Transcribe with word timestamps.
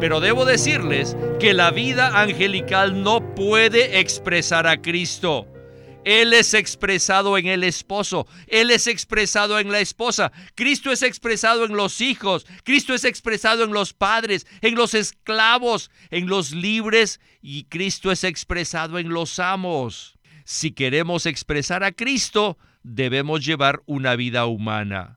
Pero 0.00 0.20
debo 0.20 0.44
decirles 0.44 1.16
que 1.40 1.54
la 1.54 1.70
vida 1.70 2.20
angelical 2.20 3.02
no 3.02 3.34
puede 3.34 4.00
expresar 4.00 4.66
a 4.66 4.82
Cristo. 4.82 5.46
Él 6.04 6.34
es 6.34 6.52
expresado 6.54 7.38
en 7.38 7.46
el 7.46 7.64
esposo, 7.64 8.26
Él 8.46 8.70
es 8.70 8.86
expresado 8.86 9.58
en 9.58 9.72
la 9.72 9.80
esposa, 9.80 10.32
Cristo 10.54 10.92
es 10.92 11.02
expresado 11.02 11.64
en 11.64 11.76
los 11.76 12.00
hijos, 12.02 12.46
Cristo 12.62 12.92
es 12.92 13.04
expresado 13.04 13.64
en 13.64 13.72
los 13.72 13.94
padres, 13.94 14.46
en 14.60 14.74
los 14.74 14.92
esclavos, 14.92 15.90
en 16.10 16.26
los 16.26 16.52
libres 16.52 17.20
y 17.40 17.64
Cristo 17.64 18.12
es 18.12 18.22
expresado 18.22 18.98
en 18.98 19.08
los 19.08 19.38
amos. 19.38 20.18
Si 20.44 20.72
queremos 20.72 21.24
expresar 21.24 21.84
a 21.84 21.92
Cristo, 21.92 22.58
debemos 22.82 23.44
llevar 23.44 23.82
una 23.86 24.14
vida 24.14 24.44
humana. 24.44 25.16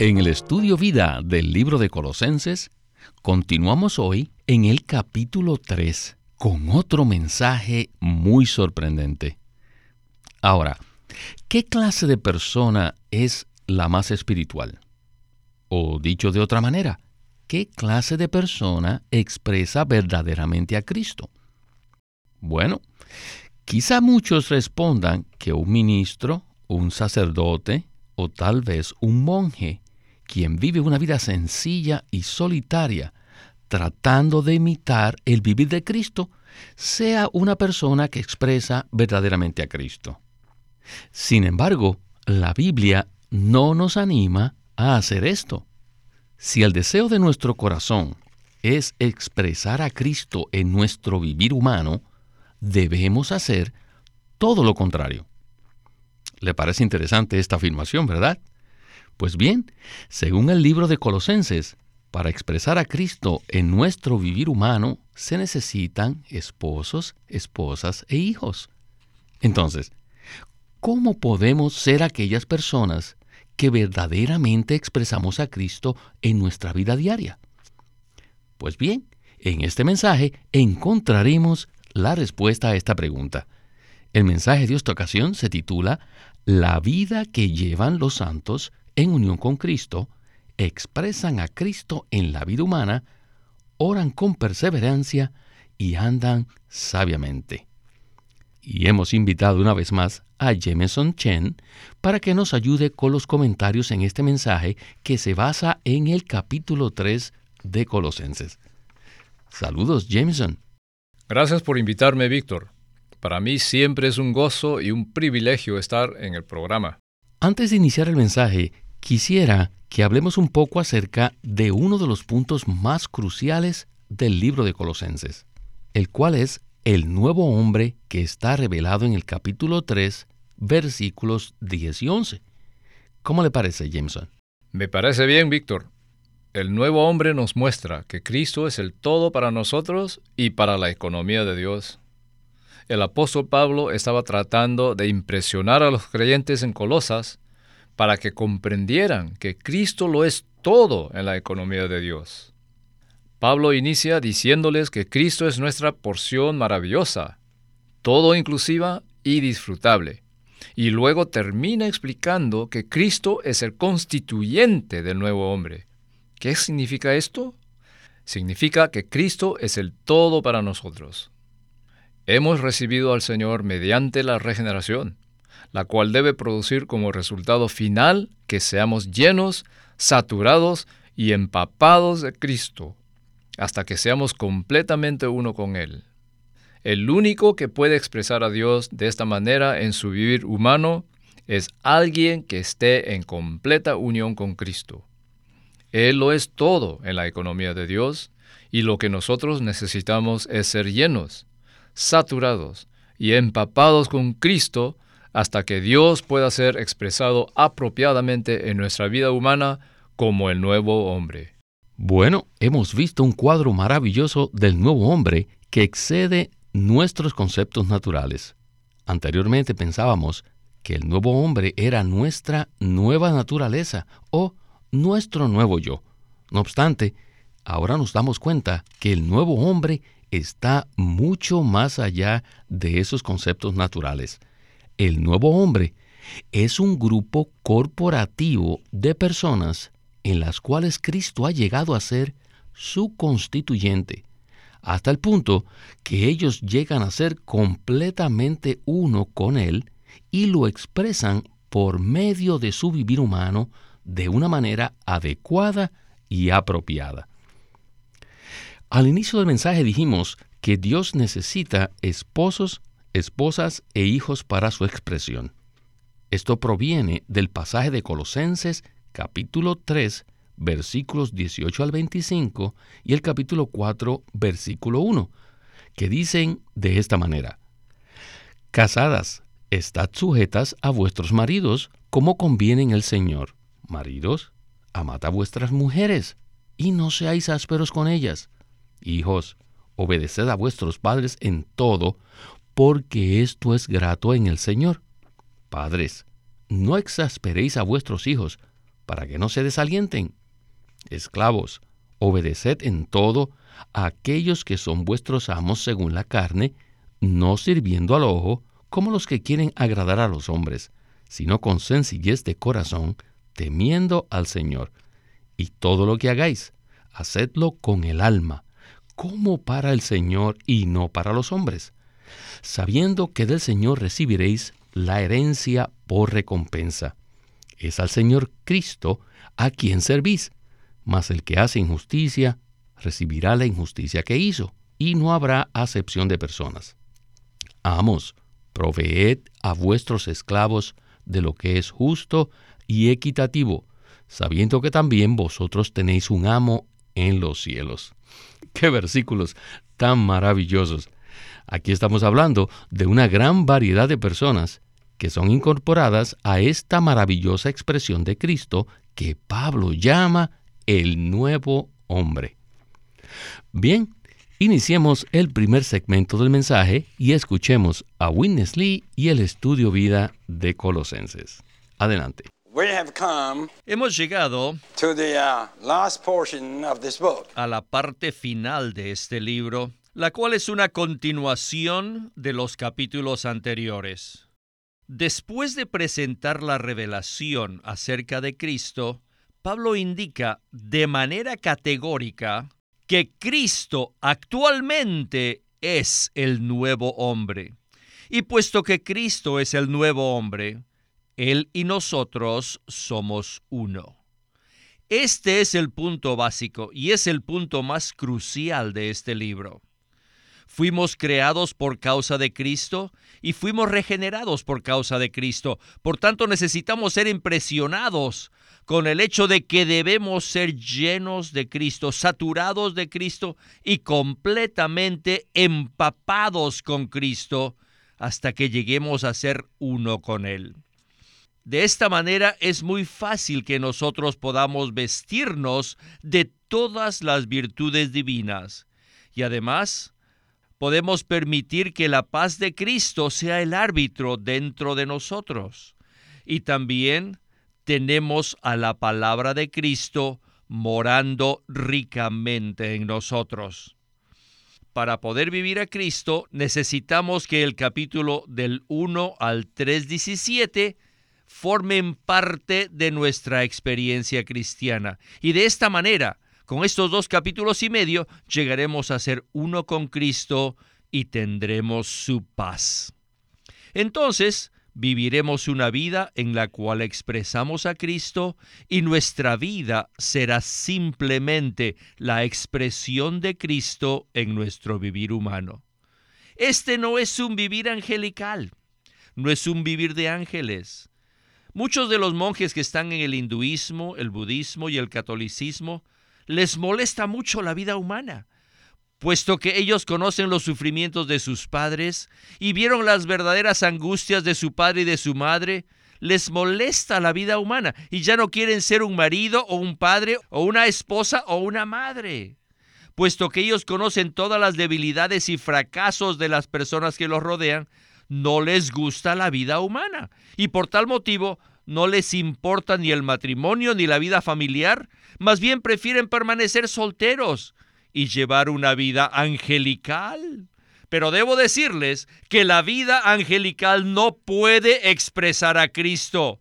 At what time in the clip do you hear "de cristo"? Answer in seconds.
35.68-36.28, 182.20-182.96, 358.24-358.86, 388.40-389.22, 412.38-413.12, 415.18-415.78, 421.52-422.12, 422.94-423.56, 442.58-443.30, 449.54-450.40, 483.40-484.28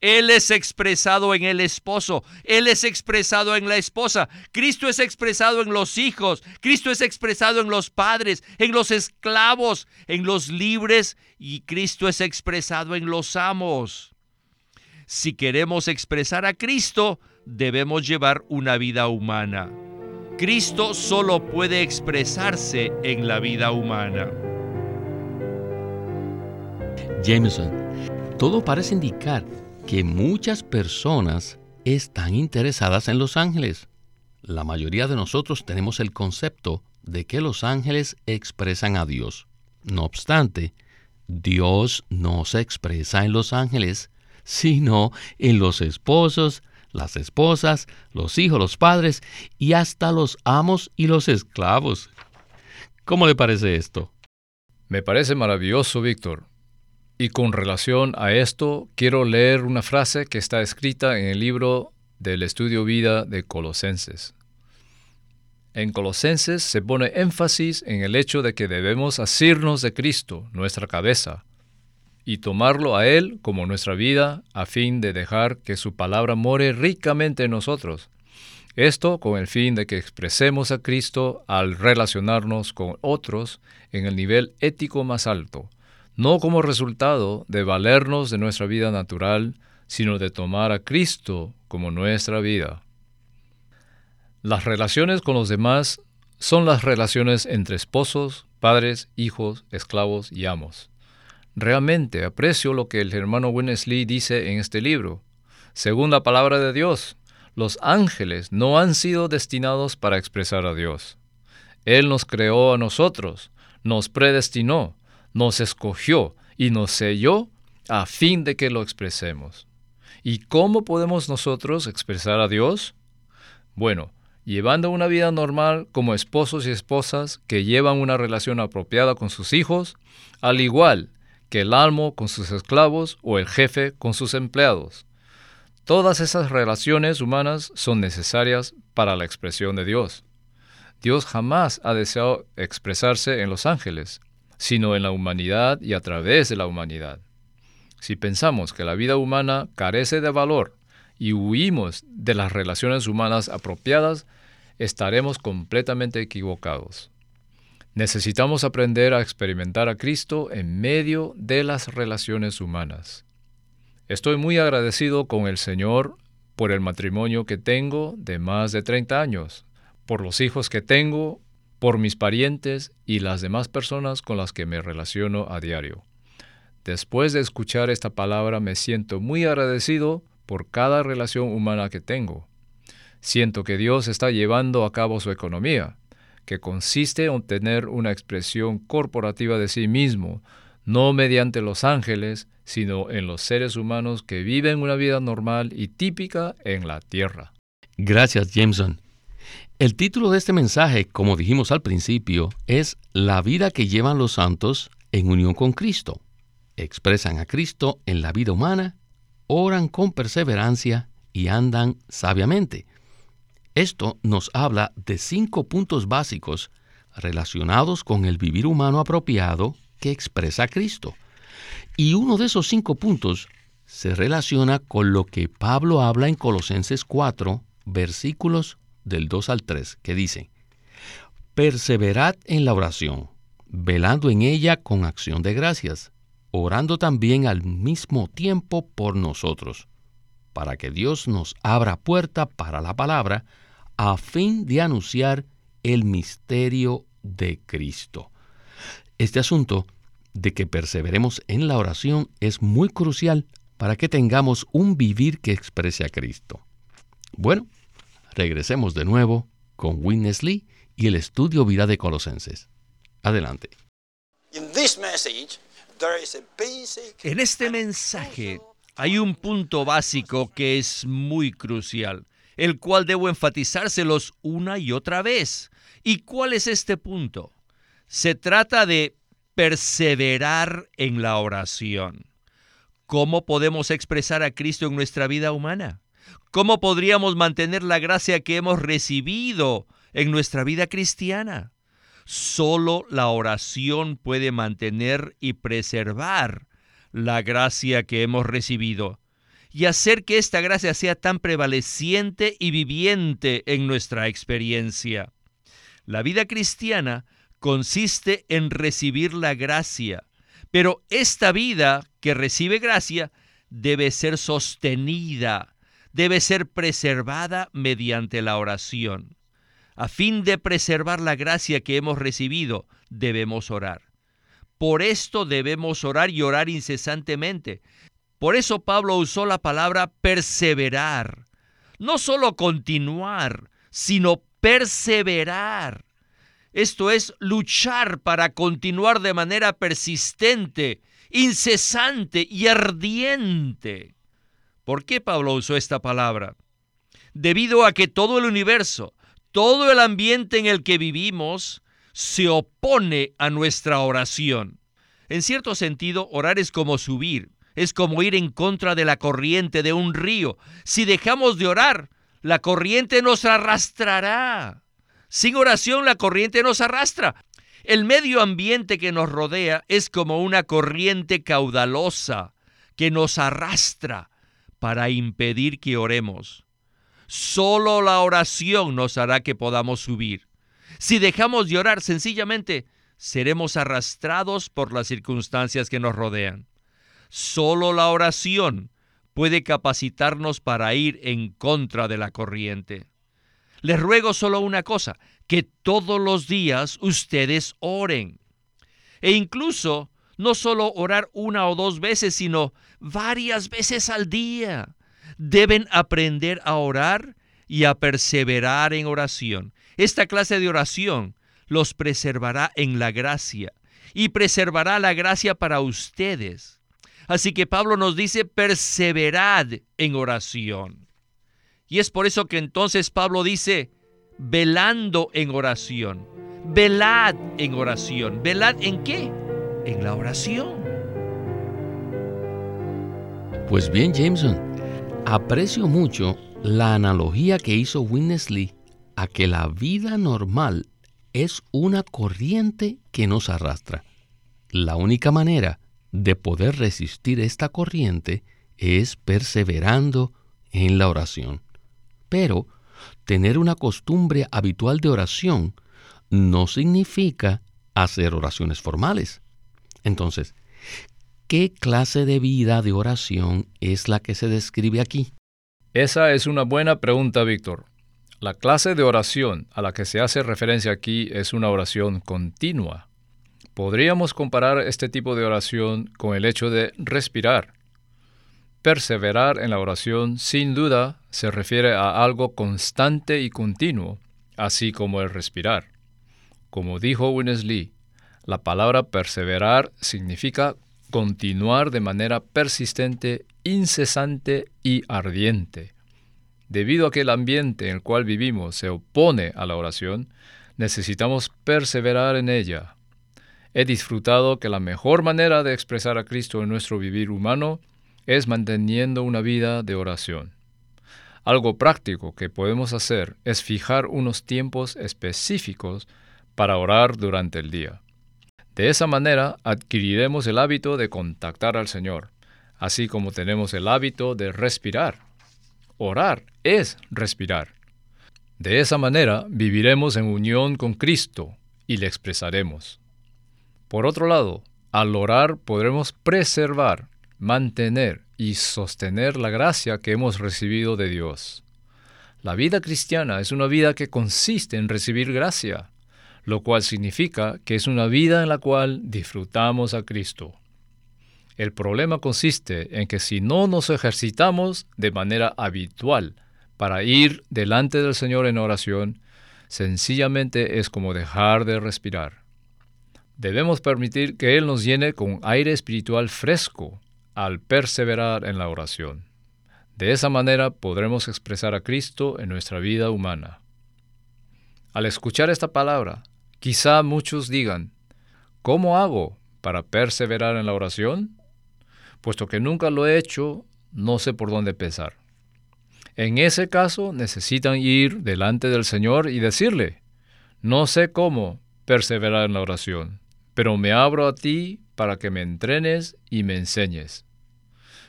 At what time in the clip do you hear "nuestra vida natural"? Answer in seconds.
88.36-89.54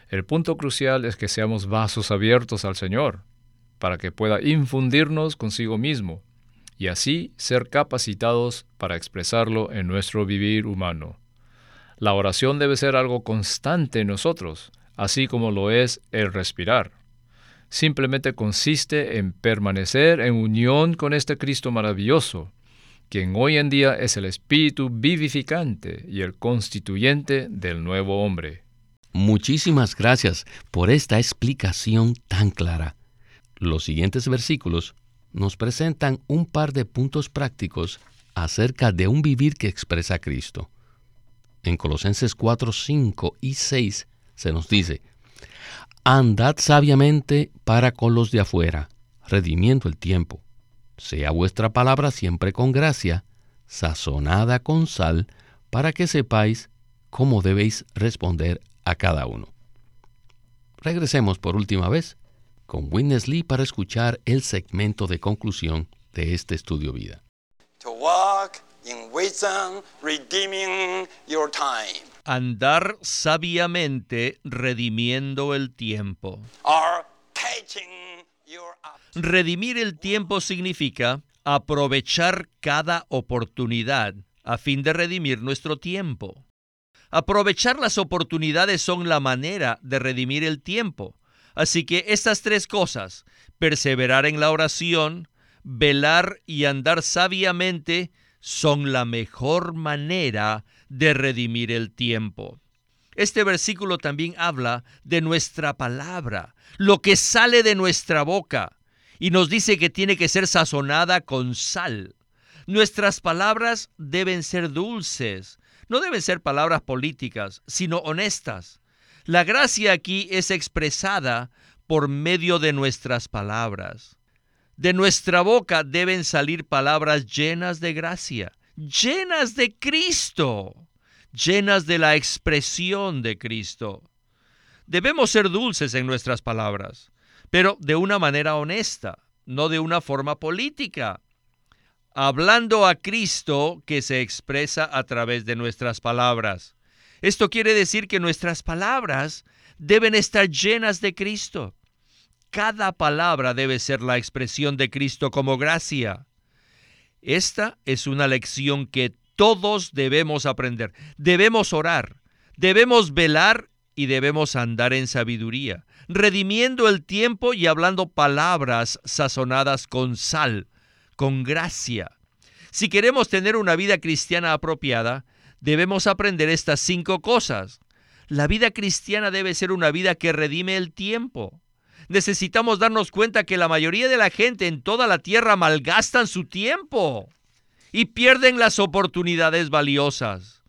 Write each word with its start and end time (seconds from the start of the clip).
El 0.08 0.24
punto 0.24 0.56
crucial 0.56 1.04
es 1.04 1.18
que 1.18 1.28
seamos 1.28 1.68
vasos 1.68 2.10
abiertos 2.10 2.64
al 2.64 2.78
Señor, 2.78 3.24
para 3.78 3.98
que 3.98 4.14
pueda 4.14 4.42
infundirnos 4.42 5.36
consigo 5.36 5.78
mismo, 5.78 6.24
y 6.78 6.88
así 6.88 7.34
ser 7.36 7.68
capacitados 7.68 8.66
para 8.78 8.96
expresarlo 8.96 9.74
en 9.74 9.88
nuestro 9.88 10.26
vivir 10.26 10.66
humano. 10.66 11.20
La 11.98 12.14
oración 12.14 12.58
debe 12.58 12.78
ser 12.78 12.96
algo 12.96 13.26
constante 13.26 14.00
en 14.00 14.08
nosotros, 14.08 14.72
así 14.96 15.28
como 15.28 15.52
lo 15.52 15.70
es 15.70 16.00
el 16.14 16.32
respirar. 16.32 16.92
Simplemente 17.68 18.36
consiste 18.36 19.18
en 19.18 19.34
permanecer 19.34 20.22
en 20.22 20.34
unión 20.34 20.94
con 20.94 21.12
este 21.12 21.38
Cristo 21.38 21.72
maravilloso, 21.72 22.54
quien 23.12 23.34
hoy 23.36 23.58
en 23.58 23.70
día 23.70 23.94
es 23.96 24.16
el 24.16 24.24
espíritu 24.24 24.90
vivificante 24.90 26.06
y 26.08 26.22
el 26.22 26.34
constituyente 26.34 27.48
del 27.50 27.84
nuevo 27.84 28.24
hombre. 28.24 28.64
Muchísimas 29.12 29.98
gracias 29.98 30.46
por 30.72 30.90
esta 30.90 31.18
explicación 31.18 32.14
tan 32.30 32.52
clara. 32.52 32.96
Los 33.58 33.84
siguientes 33.84 34.30
versículos 34.30 34.96
nos 35.34 35.58
presentan 35.58 36.22
un 36.28 36.46
par 36.46 36.72
de 36.72 36.86
puntos 36.86 37.28
prácticos 37.28 38.00
acerca 38.34 38.94
de 38.94 39.10
un 39.10 39.22
vivir 39.22 39.56
que 39.56 39.68
expresa 39.68 40.18
Cristo. 40.18 40.70
En 41.64 41.76
Colosenses 41.76 42.34
4, 42.34 42.72
5 42.72 43.36
y 43.42 43.56
6 43.56 44.08
se 44.36 44.54
nos 44.54 44.70
dice, 44.70 45.02
Andad 46.06 46.56
sabiamente 46.60 47.52
para 47.66 47.92
con 47.92 48.16
los 48.16 48.32
de 48.32 48.40
afuera, 48.40 48.88
redimiendo 49.28 49.90
el 49.90 49.98
tiempo. 49.98 50.42
Sea 51.02 51.32
vuestra 51.32 51.74
palabra 51.74 52.12
siempre 52.12 52.54
con 52.54 52.72
gracia, 52.72 53.26
sazonada 53.66 54.60
con 54.60 54.86
sal, 54.86 55.26
para 55.72 55.94
que 55.94 56.06
sepáis 56.06 56.70
cómo 57.10 57.42
debéis 57.42 57.86
responder 57.96 58.62
a 58.86 58.94
cada 58.94 59.26
uno. 59.26 59.48
Regresemos 60.78 61.40
por 61.40 61.56
última 61.56 61.90
vez 61.90 62.18
con 62.68 62.88
Witness 62.92 63.28
Lee 63.28 63.42
para 63.42 63.64
escuchar 63.64 64.22
el 64.26 64.44
segmento 64.44 65.08
de 65.08 65.20
conclusión 65.20 65.90
de 66.14 66.36
este 66.36 66.54
estudio 66.54 66.94
vida. 66.94 67.24
Andar 72.26 72.98
sabiamente 73.02 74.40
redimiendo 74.44 75.56
el 75.56 75.74
tiempo. 75.74 76.40
Redimir 79.16 79.78
el 79.78 80.00
tiempo 80.00 80.42
significa 80.42 81.22
aprovechar 81.44 82.50
cada 82.60 83.06
oportunidad 83.10 84.16
a 84.44 84.58
fin 84.58 84.84
de 84.84 84.94
redimir 84.94 85.42
nuestro 85.42 85.78
tiempo. 85.78 86.46
Aprovechar 87.10 87.80
las 87.80 87.98
oportunidades 87.98 88.82
son 88.82 89.10
la 89.10 89.20
manera 89.20 89.80
de 89.82 90.00
redimir 90.00 90.44
el 90.44 90.62
tiempo. 90.62 91.18
Así 91.56 91.84
que 91.84 92.06
estas 92.08 92.42
tres 92.42 92.68
cosas, 92.68 93.26
perseverar 93.60 94.26
en 94.26 94.40
la 94.40 94.52
oración, 94.52 95.28
velar 95.64 96.42
y 96.46 96.66
andar 96.66 97.02
sabiamente, 97.02 98.12
son 98.40 98.94
la 98.94 99.06
mejor 99.06 99.74
manera 99.74 100.64
de 100.90 101.14
redimir 101.14 101.72
el 101.72 101.92
tiempo. 101.92 102.60
Este 103.16 103.44
versículo 103.44 103.98
también 103.98 104.36
habla 104.38 104.84
de 105.04 105.22
nuestra 105.22 105.76
palabra, 105.76 106.56
lo 106.78 107.02
que 107.02 107.16
sale 107.16 107.62
de 107.64 107.76
nuestra 107.76 108.24
boca, 108.24 108.78
y 109.20 109.32
nos 109.32 109.50
dice 109.50 109.78
que 109.78 109.90
tiene 109.90 110.18
que 110.18 110.30
ser 110.30 110.48
sazonada 110.48 111.22
con 111.22 111.54
sal. 111.56 112.16
Nuestras 112.68 113.20
palabras 113.20 113.90
deben 113.98 114.44
ser 114.44 114.72
dulces, 114.72 115.60
no 115.90 116.00
deben 116.00 116.22
ser 116.22 116.42
palabras 116.42 116.82
políticas, 116.82 117.62
sino 117.68 117.98
honestas. 117.98 118.80
La 119.26 119.44
gracia 119.44 119.92
aquí 119.92 120.28
es 120.32 120.50
expresada 120.50 121.52
por 121.86 122.08
medio 122.08 122.60
de 122.60 122.72
nuestras 122.72 123.28
palabras. 123.28 124.16
De 124.78 124.94
nuestra 124.94 125.42
boca 125.42 125.84
deben 125.84 126.24
salir 126.24 126.66
palabras 126.66 127.26
llenas 127.26 127.82
de 127.82 127.94
gracia, 127.94 128.54
llenas 128.76 129.56
de 129.56 129.78
Cristo, 129.78 130.88
llenas 131.32 131.86
de 131.86 131.98
la 131.98 132.16
expresión 132.16 133.22
de 133.22 133.38
Cristo. 133.38 134.04
Debemos 134.86 135.32
ser 135.32 135.50
dulces 135.50 135.94
en 135.94 136.06
nuestras 136.06 136.42
palabras, 136.42 137.12
pero 137.50 137.78
de 137.80 137.96
una 137.96 138.20
manera 138.20 138.56
honesta, 138.56 139.20
no 139.46 139.70
de 139.70 139.80
una 139.80 140.02
forma 140.02 140.40
política 140.40 141.22
hablando 142.14 142.86
a 142.86 142.96
Cristo 142.96 143.84
que 143.86 144.02
se 144.02 144.22
expresa 144.22 144.90
a 144.92 145.04
través 145.04 145.46
de 145.46 145.56
nuestras 145.56 146.02
palabras. 146.02 146.76
Esto 147.22 147.50
quiere 147.50 147.74
decir 147.74 148.08
que 148.08 148.20
nuestras 148.20 148.64
palabras 148.64 149.46
deben 149.78 150.16
estar 150.16 150.50
llenas 150.50 151.02
de 151.02 151.14
Cristo. 151.14 151.76
Cada 152.50 152.92
palabra 152.92 153.54
debe 153.54 153.80
ser 153.80 154.02
la 154.02 154.18
expresión 154.18 154.76
de 154.76 154.90
Cristo 154.90 155.32
como 155.32 155.58
gracia. 155.58 156.26
Esta 157.22 157.78
es 157.86 158.08
una 158.08 158.28
lección 158.28 158.88
que 158.88 159.16
todos 159.42 159.94
debemos 159.94 160.46
aprender. 160.46 160.94
Debemos 161.18 161.74
orar, 161.74 162.18
debemos 162.58 163.16
velar 163.16 163.72
y 163.96 164.06
debemos 164.06 164.56
andar 164.56 164.94
en 164.94 165.08
sabiduría, 165.08 165.88
redimiendo 166.08 166.88
el 166.88 167.04
tiempo 167.04 167.56
y 167.56 167.66
hablando 167.66 168.08
palabras 168.08 169.00
sazonadas 169.04 169.88
con 169.88 170.16
sal 170.16 170.68
con 171.16 171.42
gracia. 171.42 172.12
Si 172.70 172.88
queremos 172.88 173.30
tener 173.30 173.56
una 173.56 173.76
vida 173.76 173.98
cristiana 173.98 174.54
apropiada, 174.54 175.26
debemos 175.60 176.06
aprender 176.06 176.48
estas 176.48 176.80
cinco 176.80 177.24
cosas. 177.24 177.80
La 178.28 178.46
vida 178.46 178.70
cristiana 178.70 179.32
debe 179.32 179.56
ser 179.56 179.72
una 179.72 179.90
vida 179.90 180.14
que 180.14 180.34
redime 180.34 180.78
el 180.78 180.94
tiempo. 180.94 181.60
Necesitamos 182.10 182.78
darnos 182.78 183.10
cuenta 183.10 183.44
que 183.44 183.58
la 183.58 183.68
mayoría 183.68 184.08
de 184.08 184.18
la 184.18 184.30
gente 184.30 184.68
en 184.68 184.84
toda 184.84 185.08
la 185.08 185.18
tierra 185.18 185.56
malgastan 185.56 186.28
su 186.28 186.46
tiempo 186.46 187.28
y 187.92 188.06
pierden 188.06 188.60
las 188.60 188.80
oportunidades 188.80 189.70
valiosas. 189.70 190.64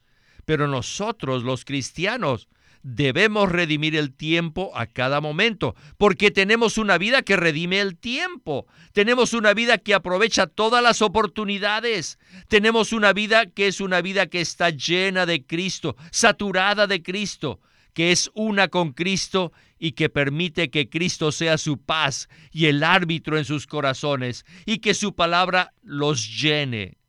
Pero 0.45 0.67
nosotros, 0.69 1.45
los 1.45 1.65
cristianos, 1.65 2.49
debemos 2.83 3.51
redimir 3.51 3.97
el 3.97 4.13
tiempo 4.13 4.73
a 4.75 4.87
cada 4.87 5.21
momento, 5.21 5.75
porque 5.99 6.31
tenemos 6.31 6.79
una 6.79 6.99
vida 6.99 7.23
que 7.23 7.37
redime 7.37 7.81
el 7.81 7.97
tiempo, 7.97 8.67
tenemos 8.93 9.35
una 9.35 9.55
vida 9.55 9.79
que 9.79 9.95
aprovecha 9.95 10.47
todas 10.47 10.83
las 10.83 11.01
oportunidades, 11.01 12.19
tenemos 12.49 12.93
una 12.93 13.13
vida 13.13 13.47
que 13.47 13.69
es 13.69 13.81
una 13.81 14.03
vida 14.03 14.27
que 14.27 14.41
está 14.41 14.71
llena 14.71 15.27
de 15.27 15.47
Cristo, 15.47 15.97
saturada 16.11 16.87
de 16.87 17.03
Cristo, 17.03 17.61
que 17.95 18.11
es 18.11 18.31
una 18.35 18.69
con 18.69 18.93
Cristo 18.93 19.53
y 19.79 19.93
que 19.93 20.09
permite 20.09 20.71
que 20.71 20.89
Cristo 20.89 21.31
sea 21.31 21.59
su 21.59 21.79
paz 21.79 22.29
y 22.51 22.67
el 22.67 22.83
árbitro 22.83 23.39
en 23.39 23.45
sus 23.45 23.67
corazones 23.67 24.45
y 24.65 24.79
que 24.79 24.95
su 24.95 25.15
palabra 25.15 25.73
los 25.83 26.41
llene. 26.41 27.02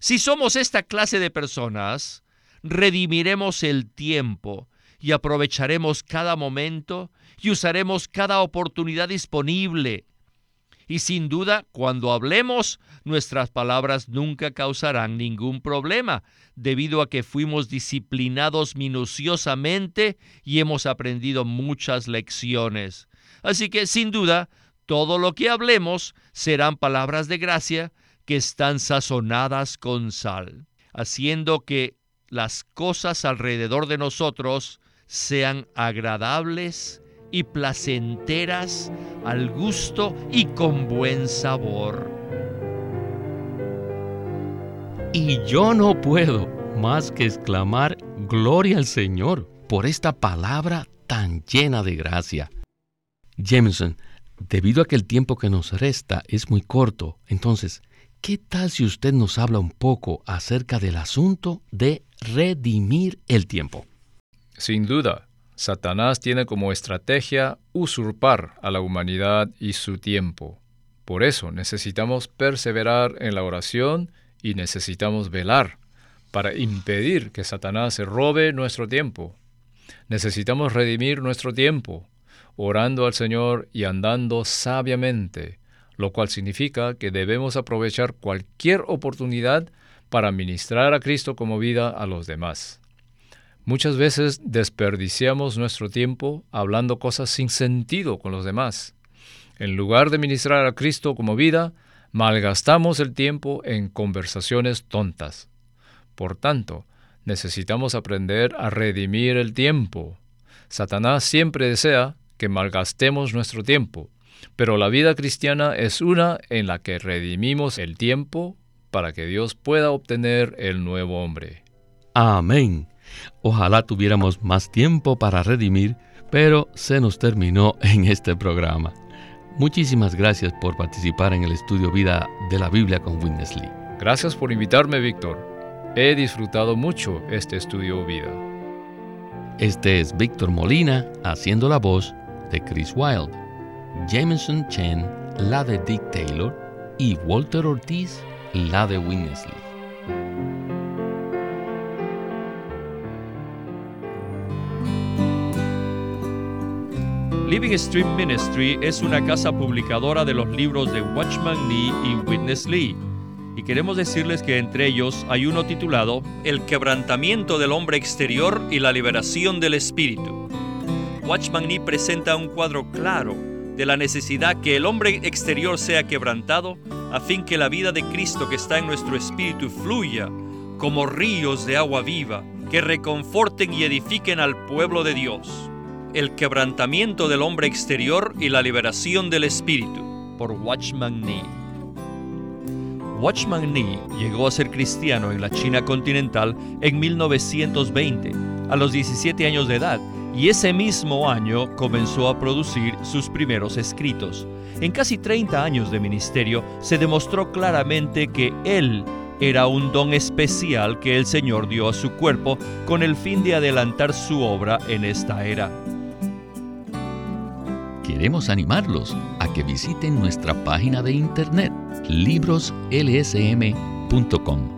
Si 0.00 0.18
somos 0.18 0.56
esta 0.56 0.82
clase 0.82 1.18
de 1.18 1.30
personas, 1.30 2.22
redimiremos 2.62 3.62
el 3.62 3.90
tiempo 3.90 4.68
y 5.00 5.12
aprovecharemos 5.12 6.02
cada 6.02 6.36
momento 6.36 7.10
y 7.40 7.50
usaremos 7.50 8.08
cada 8.08 8.40
oportunidad 8.40 9.08
disponible. 9.08 10.04
Y 10.86 11.00
sin 11.00 11.28
duda, 11.28 11.66
cuando 11.70 12.12
hablemos, 12.12 12.80
nuestras 13.04 13.50
palabras 13.50 14.08
nunca 14.08 14.52
causarán 14.52 15.18
ningún 15.18 15.60
problema, 15.60 16.22
debido 16.54 17.02
a 17.02 17.10
que 17.10 17.22
fuimos 17.22 17.68
disciplinados 17.68 18.74
minuciosamente 18.74 20.16
y 20.44 20.60
hemos 20.60 20.86
aprendido 20.86 21.44
muchas 21.44 22.08
lecciones. 22.08 23.06
Así 23.42 23.68
que, 23.68 23.86
sin 23.86 24.10
duda, 24.10 24.48
todo 24.86 25.18
lo 25.18 25.34
que 25.34 25.50
hablemos 25.50 26.14
serán 26.32 26.76
palabras 26.76 27.28
de 27.28 27.36
gracia 27.36 27.92
que 28.28 28.36
están 28.36 28.78
sazonadas 28.78 29.78
con 29.78 30.12
sal, 30.12 30.66
haciendo 30.92 31.60
que 31.60 31.96
las 32.28 32.62
cosas 32.62 33.24
alrededor 33.24 33.86
de 33.86 33.96
nosotros 33.96 34.80
sean 35.06 35.66
agradables 35.74 37.00
y 37.30 37.44
placenteras 37.44 38.92
al 39.24 39.48
gusto 39.48 40.14
y 40.30 40.44
con 40.44 40.88
buen 40.88 41.26
sabor. 41.26 42.10
Y 45.14 45.42
yo 45.46 45.72
no 45.72 45.98
puedo 45.98 46.48
más 46.76 47.10
que 47.10 47.24
exclamar 47.24 47.96
gloria 48.28 48.76
al 48.76 48.84
Señor 48.84 49.48
por 49.70 49.86
esta 49.86 50.12
palabra 50.12 50.86
tan 51.06 51.42
llena 51.44 51.82
de 51.82 51.96
gracia. 51.96 52.50
Jameson, 53.38 53.96
debido 54.38 54.82
a 54.82 54.84
que 54.84 54.96
el 54.96 55.06
tiempo 55.06 55.38
que 55.38 55.48
nos 55.48 55.72
resta 55.80 56.22
es 56.28 56.50
muy 56.50 56.60
corto, 56.60 57.18
entonces, 57.26 57.80
¿qué 58.20 58.38
tal 58.38 58.70
si 58.70 58.84
usted 58.84 59.12
nos 59.12 59.38
habla 59.38 59.58
un 59.58 59.70
poco 59.70 60.22
acerca 60.26 60.78
del 60.78 60.96
asunto 60.96 61.62
de 61.70 62.02
redimir 62.20 63.18
el 63.28 63.46
tiempo? 63.46 63.86
Sin 64.56 64.86
duda, 64.86 65.28
Satanás 65.54 66.20
tiene 66.20 66.46
como 66.46 66.72
estrategia 66.72 67.58
usurpar 67.72 68.54
a 68.62 68.70
la 68.70 68.80
humanidad 68.80 69.50
y 69.58 69.72
su 69.72 69.98
tiempo. 69.98 70.60
Por 71.04 71.22
eso 71.22 71.50
necesitamos 71.50 72.28
perseverar 72.28 73.16
en 73.20 73.34
la 73.34 73.42
oración 73.42 74.12
y 74.42 74.54
necesitamos 74.54 75.30
velar 75.30 75.78
para 76.30 76.54
impedir 76.54 77.32
que 77.32 77.44
Satanás 77.44 77.94
se 77.94 78.04
robe 78.04 78.52
nuestro 78.52 78.86
tiempo. 78.86 79.34
Necesitamos 80.08 80.74
redimir 80.74 81.22
nuestro 81.22 81.52
tiempo, 81.52 82.06
orando 82.56 83.06
al 83.06 83.14
Señor 83.14 83.68
y 83.72 83.84
andando 83.84 84.44
sabiamente, 84.44 85.57
lo 85.98 86.12
cual 86.12 86.28
significa 86.28 86.94
que 86.94 87.10
debemos 87.10 87.56
aprovechar 87.56 88.14
cualquier 88.14 88.82
oportunidad 88.86 89.70
para 90.08 90.32
ministrar 90.32 90.94
a 90.94 91.00
Cristo 91.00 91.36
como 91.36 91.58
vida 91.58 91.90
a 91.90 92.06
los 92.06 92.26
demás. 92.26 92.80
Muchas 93.64 93.96
veces 93.98 94.40
desperdiciamos 94.44 95.58
nuestro 95.58 95.90
tiempo 95.90 96.44
hablando 96.52 96.98
cosas 96.98 97.28
sin 97.28 97.50
sentido 97.50 98.18
con 98.18 98.32
los 98.32 98.44
demás. 98.44 98.94
En 99.58 99.76
lugar 99.76 100.08
de 100.10 100.18
ministrar 100.18 100.64
a 100.64 100.72
Cristo 100.72 101.14
como 101.14 101.36
vida, 101.36 101.74
malgastamos 102.12 103.00
el 103.00 103.12
tiempo 103.12 103.60
en 103.64 103.88
conversaciones 103.88 104.84
tontas. 104.84 105.50
Por 106.14 106.36
tanto, 106.36 106.86
necesitamos 107.24 107.94
aprender 107.94 108.54
a 108.56 108.70
redimir 108.70 109.36
el 109.36 109.52
tiempo. 109.52 110.16
Satanás 110.68 111.24
siempre 111.24 111.68
desea 111.68 112.16
que 112.38 112.48
malgastemos 112.48 113.34
nuestro 113.34 113.64
tiempo, 113.64 114.08
pero 114.56 114.76
la 114.76 114.88
vida 114.88 115.14
cristiana 115.14 115.74
es 115.74 116.00
una 116.00 116.38
en 116.50 116.66
la 116.66 116.78
que 116.78 116.98
redimimos 116.98 117.78
el 117.78 117.96
tiempo 117.96 118.56
para 118.90 119.12
que 119.12 119.26
Dios 119.26 119.54
pueda 119.54 119.90
obtener 119.90 120.54
el 120.58 120.84
nuevo 120.84 121.22
hombre. 121.22 121.62
Amén. 122.14 122.88
Ojalá 123.42 123.82
tuviéramos 123.82 124.42
más 124.42 124.70
tiempo 124.70 125.18
para 125.18 125.42
redimir, 125.42 125.96
pero 126.30 126.68
se 126.74 127.00
nos 127.00 127.18
terminó 127.18 127.74
en 127.80 128.04
este 128.06 128.36
programa. 128.36 128.92
Muchísimas 129.58 130.14
gracias 130.14 130.52
por 130.60 130.76
participar 130.76 131.32
en 131.32 131.44
el 131.44 131.52
estudio 131.52 131.90
vida 131.90 132.28
de 132.50 132.58
la 132.58 132.68
Biblia 132.68 133.00
con 133.00 133.22
Witness 133.22 133.56
Lee. 133.56 133.68
Gracias 133.98 134.36
por 134.36 134.52
invitarme, 134.52 135.00
Víctor. 135.00 135.36
He 135.96 136.14
disfrutado 136.14 136.76
mucho 136.76 137.20
este 137.30 137.56
estudio 137.56 138.06
vida. 138.06 138.30
Este 139.58 140.00
es 140.00 140.16
Víctor 140.16 140.52
Molina 140.52 141.04
haciendo 141.24 141.68
la 141.68 141.78
voz 141.78 142.14
de 142.52 142.60
Chris 142.60 142.92
Wilde, 142.94 143.36
Jameson 144.06 144.66
Chen, 144.68 145.04
la 145.38 145.64
de 145.64 145.76
Dick 145.78 146.00
Taylor 146.12 146.54
y 146.98 147.16
Walter 147.26 147.66
Ortiz, 147.66 148.22
la 148.54 148.86
de 148.86 148.96
Witness 148.96 149.44
Lee. 149.44 149.52
Living 157.48 157.76
Stream 157.76 158.16
Ministry 158.16 158.78
es 158.80 159.02
una 159.02 159.24
casa 159.26 159.52
publicadora 159.52 160.24
de 160.24 160.32
los 160.32 160.48
libros 160.48 160.92
de 160.92 161.02
Watchman 161.02 161.68
Nee 161.68 161.92
y 162.04 162.14
Witness 162.26 162.66
Lee. 162.66 162.96
Y 163.56 163.62
queremos 163.62 163.96
decirles 163.96 164.42
que 164.42 164.58
entre 164.58 164.86
ellos 164.86 165.26
hay 165.28 165.44
uno 165.46 165.66
titulado 165.66 166.22
El 166.44 166.64
quebrantamiento 166.64 167.58
del 167.58 167.72
hombre 167.72 167.96
exterior 167.96 168.62
y 168.70 168.78
la 168.78 168.92
liberación 168.92 169.60
del 169.60 169.74
espíritu. 169.74 170.48
Watchman 171.24 171.66
Nee 171.66 171.80
presenta 171.80 172.36
un 172.36 172.48
cuadro 172.48 172.90
claro 172.90 173.47
de 173.78 173.86
la 173.86 173.96
necesidad 173.96 174.60
que 174.60 174.74
el 174.74 174.84
hombre 174.86 175.20
exterior 175.22 175.78
sea 175.78 176.02
quebrantado 176.02 176.76
a 177.12 177.20
fin 177.20 177.44
que 177.44 177.56
la 177.56 177.68
vida 177.68 177.92
de 177.92 178.02
Cristo 178.02 178.48
que 178.48 178.56
está 178.56 178.76
en 178.76 178.88
nuestro 178.88 179.14
espíritu 179.14 179.70
fluya 179.70 180.28
como 180.78 181.06
ríos 181.06 181.64
de 181.64 181.76
agua 181.76 182.02
viva 182.02 182.42
que 182.72 182.80
reconforten 182.80 183.72
y 183.72 183.84
edifiquen 183.84 184.40
al 184.40 184.66
pueblo 184.66 185.04
de 185.04 185.14
Dios 185.14 185.70
el 186.12 186.34
quebrantamiento 186.34 187.28
del 187.28 187.40
hombre 187.40 187.68
exterior 187.68 188.34
y 188.40 188.48
la 188.48 188.62
liberación 188.62 189.30
del 189.30 189.44
espíritu, 189.44 190.34
por 190.36 190.50
Watchman 190.50 191.20
Nee. 191.20 191.44
Watchman 193.20 193.72
Nee 193.72 194.00
llegó 194.18 194.48
a 194.48 194.50
ser 194.50 194.70
cristiano 194.70 195.30
en 195.30 195.40
la 195.40 195.50
China 195.50 195.84
continental 195.84 196.56
en 196.80 196.98
1920, 196.98 198.32
a 198.70 198.74
los 198.74 198.90
17 198.90 199.46
años 199.46 199.68
de 199.68 199.76
edad, 199.76 200.00
y 200.38 200.48
ese 200.48 200.72
mismo 200.72 201.28
año 201.28 201.74
comenzó 201.76 202.28
a 202.28 202.38
producir 202.38 202.94
sus 203.02 203.28
primeros 203.28 203.76
escritos. 203.76 204.46
En 204.80 204.92
casi 204.92 205.18
30 205.18 205.62
años 205.62 205.90
de 205.90 205.98
ministerio 205.98 206.62
se 206.80 206.96
demostró 206.96 207.50
claramente 207.50 208.28
que 208.28 208.52
él 208.64 209.04
era 209.40 209.66
un 209.66 209.92
don 209.92 210.14
especial 210.14 211.00
que 211.00 211.16
el 211.16 211.26
Señor 211.26 211.68
dio 211.68 211.88
a 211.88 211.92
su 211.92 212.12
cuerpo 212.12 212.56
con 212.86 213.02
el 213.02 213.16
fin 213.16 213.42
de 213.42 213.56
adelantar 213.56 214.12
su 214.12 214.40
obra 214.40 214.78
en 214.88 215.04
esta 215.04 215.44
era 215.44 215.70
queremos 218.18 218.48
animarlos 218.48 219.16
a 219.38 219.52
que 219.52 219.62
visiten 219.62 220.18
nuestra 220.18 220.52
página 220.64 221.02
de 221.02 221.12
internet 221.12 221.72
libroslsm.com. 222.08 224.77